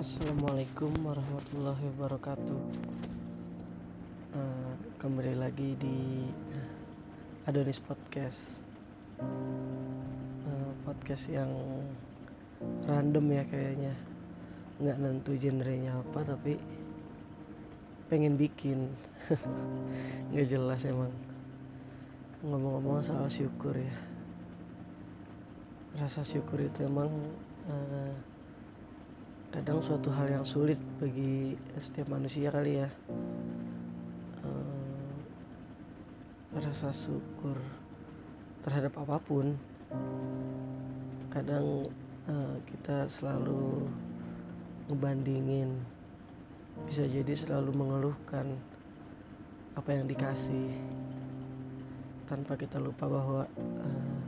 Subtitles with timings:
[0.00, 2.60] Assalamualaikum warahmatullahi wabarakatuh.
[4.32, 6.24] Uh, kembali lagi di
[7.44, 8.64] Adonis Podcast.
[9.20, 11.52] Uh, podcast yang
[12.88, 13.92] random ya kayaknya,
[14.80, 16.56] nggak nentu genrenya apa tapi
[18.08, 18.88] pengen bikin,
[20.32, 21.12] nggak jelas emang.
[22.48, 23.96] Ngomong-ngomong soal syukur ya,
[26.00, 27.12] rasa syukur itu emang.
[27.68, 28.39] Uh,
[29.50, 32.88] kadang suatu hal yang sulit bagi setiap manusia kali ya.
[34.46, 35.18] Uh,
[36.54, 37.58] rasa syukur
[38.62, 39.58] terhadap apa pun
[41.34, 41.82] kadang
[42.30, 43.90] uh, kita selalu
[44.86, 45.82] ngebandingin
[46.86, 48.54] bisa jadi selalu mengeluhkan
[49.74, 50.70] apa yang dikasih
[52.30, 54.18] tanpa kita lupa bahwa uh,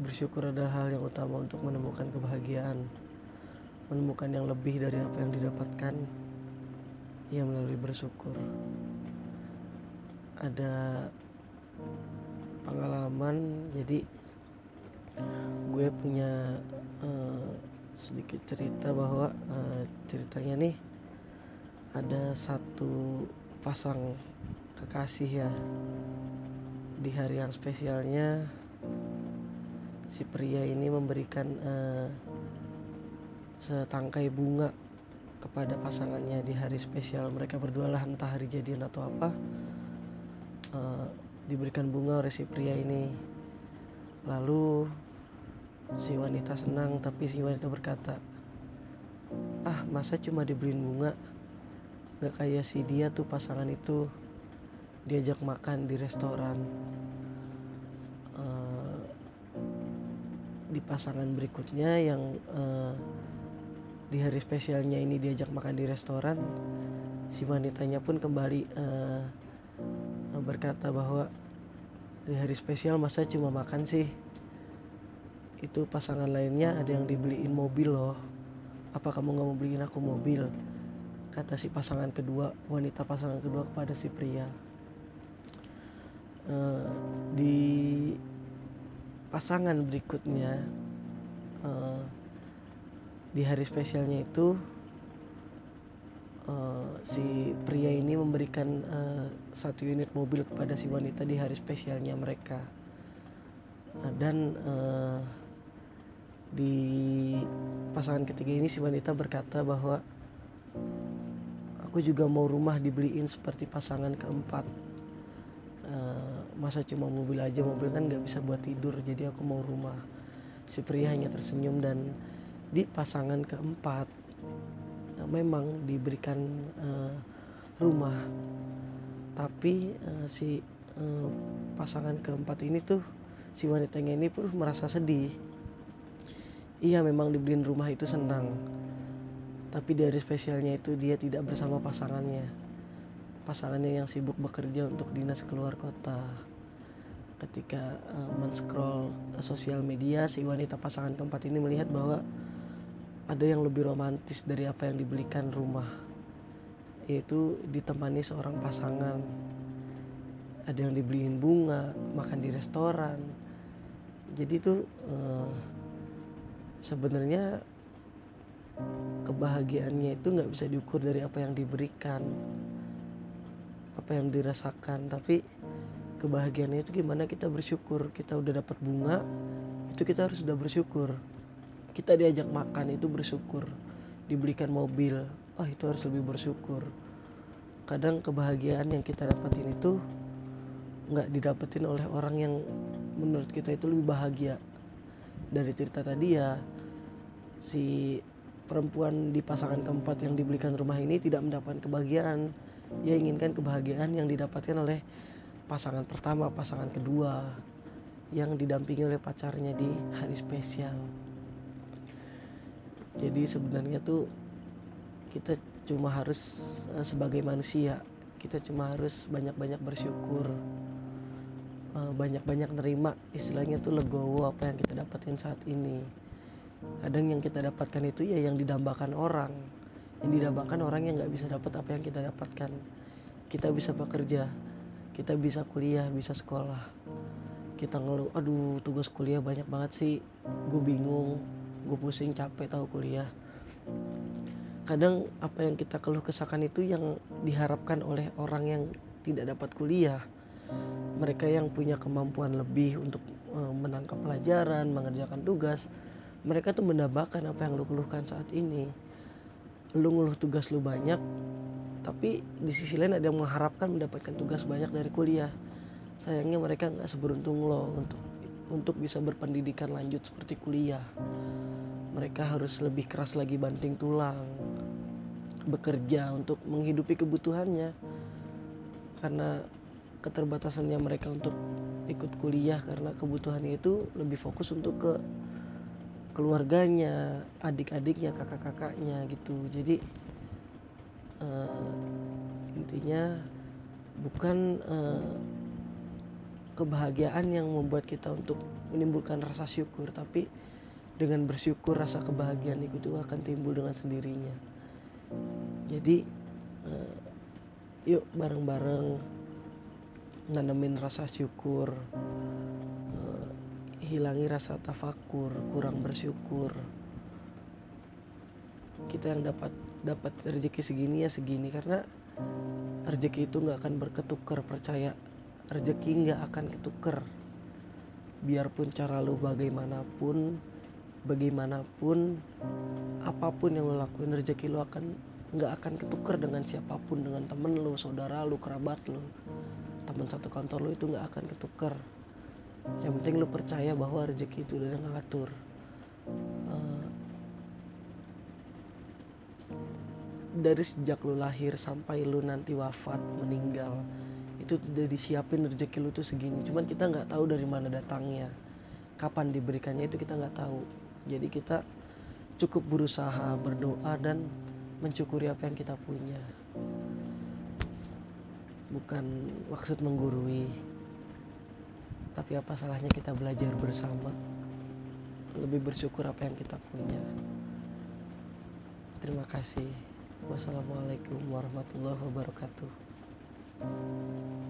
[0.00, 2.84] bersyukur adalah hal yang utama untuk menemukan kebahagiaan
[3.92, 5.94] menemukan yang lebih dari apa yang didapatkan
[7.28, 8.36] ya melalui bersyukur.
[10.40, 11.08] Ada
[12.64, 14.04] pengalaman jadi
[15.74, 16.58] gue punya
[17.02, 17.50] uh,
[17.94, 20.74] sedikit cerita bahwa uh, ceritanya nih
[21.94, 23.22] ada satu
[23.62, 24.18] pasang
[24.78, 25.50] kekasih ya.
[26.98, 28.48] Di hari yang spesialnya
[30.06, 32.08] si pria ini memberikan uh,
[33.60, 34.72] setangkai bunga
[35.44, 39.28] kepada pasangannya di hari spesial mereka berdua lah entah hari jadian atau apa.
[40.74, 41.06] Uh,
[41.44, 43.12] diberikan bunga oleh si pria ini.
[44.24, 44.88] Lalu
[45.92, 48.16] si wanita senang tapi si wanita berkata
[49.64, 51.12] ah masa cuma dibeliin bunga?
[52.20, 54.08] Nggak kayak si dia tuh pasangan itu
[55.04, 56.58] diajak makan di restoran.
[58.34, 58.98] Uh,
[60.72, 62.96] di pasangan berikutnya yang uh,
[64.12, 66.36] di hari spesialnya ini diajak makan di restoran
[67.32, 69.22] si wanitanya pun kembali uh,
[70.44, 71.26] berkata bahwa
[72.24, 74.08] di hari spesial masa cuma makan sih.
[75.60, 78.16] Itu pasangan lainnya ada yang dibeliin mobil loh.
[78.96, 80.48] Apa kamu nggak mau beliin aku mobil?
[81.32, 84.48] Kata si pasangan kedua wanita pasangan kedua kepada si pria.
[86.44, 86.88] Uh,
[87.32, 87.56] di
[89.32, 90.60] pasangan berikutnya
[91.64, 92.00] uh,
[93.34, 94.54] di hari spesialnya itu
[96.46, 102.14] uh, si pria ini memberikan uh, satu unit mobil kepada si wanita di hari spesialnya
[102.14, 102.62] mereka.
[103.98, 105.20] Uh, dan uh,
[106.54, 107.34] di
[107.90, 109.98] pasangan ketiga ini si wanita berkata bahwa
[111.82, 114.66] aku juga mau rumah dibeliin seperti pasangan keempat.
[115.84, 119.98] Uh, masa cuma mobil aja mobil kan nggak bisa buat tidur jadi aku mau rumah.
[120.70, 122.14] Si pria hanya tersenyum dan
[122.74, 124.06] di pasangan keempat
[125.22, 126.42] uh, memang diberikan
[126.82, 127.14] uh,
[127.78, 128.18] rumah.
[129.38, 130.58] Tapi uh, si
[130.98, 131.30] uh,
[131.78, 132.98] pasangan keempat ini tuh
[133.54, 135.30] si wanitanya ini pun merasa sedih.
[136.82, 138.50] Iya memang dibeliin rumah itu senang.
[139.70, 142.46] Tapi dari spesialnya itu dia tidak bersama pasangannya.
[143.46, 146.18] Pasangannya yang sibuk bekerja untuk dinas keluar kota.
[147.38, 152.22] Ketika uh, men-scroll sosial media si wanita pasangan keempat ini melihat bahwa
[153.24, 155.88] ada yang lebih romantis dari apa yang dibelikan rumah
[157.04, 159.20] yaitu ditemani seorang pasangan.
[160.64, 163.20] Ada yang dibeliin bunga makan di restoran.
[164.32, 165.52] Jadi itu uh,
[166.80, 167.60] sebenarnya
[169.28, 172.24] kebahagiaannya itu nggak bisa diukur dari apa yang diberikan
[174.00, 175.12] apa yang dirasakan.
[175.12, 175.44] Tapi
[176.24, 178.08] kebahagiaannya itu gimana kita bersyukur.
[178.16, 179.20] Kita udah dapat bunga
[179.92, 181.33] itu kita harus sudah bersyukur
[181.94, 183.70] kita diajak makan itu bersyukur.
[184.26, 185.22] Dibelikan mobil
[185.54, 186.82] oh itu harus lebih bersyukur.
[187.86, 190.02] Kadang kebahagiaan yang kita dapatin itu
[191.14, 192.54] nggak didapetin oleh orang yang
[193.14, 194.58] menurut kita itu lebih bahagia.
[195.54, 196.58] Dari cerita tadi ya
[197.62, 198.18] si
[198.66, 202.50] perempuan di pasangan keempat yang dibelikan rumah ini tidak mendapatkan kebahagiaan.
[203.06, 204.98] Ia inginkan kebahagiaan yang didapatkan oleh
[205.70, 207.54] pasangan pertama pasangan kedua
[208.34, 211.23] yang didampingi oleh pacarnya di hari spesial
[213.18, 214.26] jadi sebenarnya tuh
[215.30, 216.40] kita cuma harus
[216.94, 218.00] uh, sebagai manusia
[218.40, 220.52] kita cuma harus banyak-banyak bersyukur
[221.94, 226.02] uh, banyak-banyak nerima istilahnya tuh legowo apa yang kita dapatin saat ini.
[227.00, 229.52] Kadang yang kita dapatkan itu ya yang didambakan orang
[230.20, 232.70] yang didambakan orang yang nggak bisa dapat apa yang kita dapatkan.
[233.48, 234.50] Kita bisa bekerja
[235.14, 236.84] kita bisa kuliah bisa sekolah.
[237.78, 240.14] Kita ngeluh aduh tugas kuliah banyak banget sih
[240.44, 241.40] gue bingung
[241.84, 243.28] gue pusing capek tahu kuliah.
[244.84, 248.82] Kadang apa yang kita keluh kesahkan itu yang diharapkan oleh orang yang
[249.24, 250.20] tidak dapat kuliah.
[251.20, 253.20] Mereka yang punya kemampuan lebih untuk
[253.52, 255.86] uh, menangkap pelajaran mengerjakan tugas
[256.44, 258.84] mereka tuh mendapatkan apa yang lu keluhkan saat ini.
[259.96, 261.16] Lu ngeluh tugas lu banyak
[262.04, 265.48] tapi di sisi lain ada yang mengharapkan mendapatkan tugas banyak dari kuliah.
[266.20, 268.20] Sayangnya mereka nggak seberuntung lo untuk
[268.72, 271.04] untuk bisa berpendidikan lanjut seperti kuliah.
[272.14, 274.38] Mereka harus lebih keras lagi banting tulang
[275.64, 277.90] bekerja untuk menghidupi kebutuhannya.
[279.20, 279.64] Karena
[280.24, 281.52] keterbatasannya mereka untuk
[282.08, 285.12] ikut kuliah karena kebutuhannya itu lebih fokus untuk ke
[286.36, 289.56] keluarganya adik-adiknya kakak-kakaknya gitu.
[289.72, 289.96] Jadi
[291.40, 291.92] uh,
[292.76, 293.38] intinya
[294.20, 295.53] bukan uh,
[296.74, 298.58] kebahagiaan yang membuat kita untuk
[298.90, 300.50] menimbulkan rasa syukur tapi
[301.14, 304.54] dengan bersyukur rasa kebahagiaan itu akan timbul dengan sendirinya.
[305.86, 306.26] Jadi
[306.90, 307.16] uh,
[308.04, 309.06] yuk bareng-bareng
[310.50, 311.94] nanemin rasa syukur
[313.14, 313.48] uh,
[314.02, 316.74] hilangi rasa tafakur kurang bersyukur.
[319.06, 319.70] Kita yang dapat
[320.04, 322.02] dapat rezeki segini ya segini karena
[323.06, 325.14] rezeki itu nggak akan berketukar percaya
[325.72, 327.16] rezeki nggak akan ketuker.
[328.44, 330.60] Biarpun cara lu bagaimanapun
[331.24, 332.36] bagaimanapun
[333.24, 335.16] apa pun yang lo lakuin rezeki lu akan
[335.56, 339.20] nggak akan ketuker dengan siapa pun dengan temen lu saudara lu kerabat lu.
[340.04, 341.94] Teman satu kantor lu itu nggak akan ketuker.
[343.00, 345.48] Yang penting lu percaya bahwa rezeki itu udah ngatur.
[346.68, 347.04] Uh,
[350.54, 354.04] dari sejak lu lahir sampai lu nanti wafat meninggal
[354.64, 356.64] itu udah disiapin rezeki lu tuh segini.
[356.64, 358.48] Cuman kita nggak tahu dari mana datangnya.
[359.20, 360.80] Kapan diberikannya itu kita nggak tahu.
[361.28, 361.84] Jadi kita
[362.56, 364.48] cukup berusaha berdoa dan
[365.04, 366.40] mencukuri apa yang kita punya.
[368.88, 369.24] Bukan
[369.68, 370.64] maksud menggurui
[372.34, 374.32] tapi apa salahnya kita belajar bersama?
[375.54, 377.20] Lebih bersyukur apa yang kita punya.
[379.22, 379.86] Terima kasih.
[380.50, 383.03] Wassalamualaikum warahmatullahi wabarakatuh
[383.80, 384.64] うん。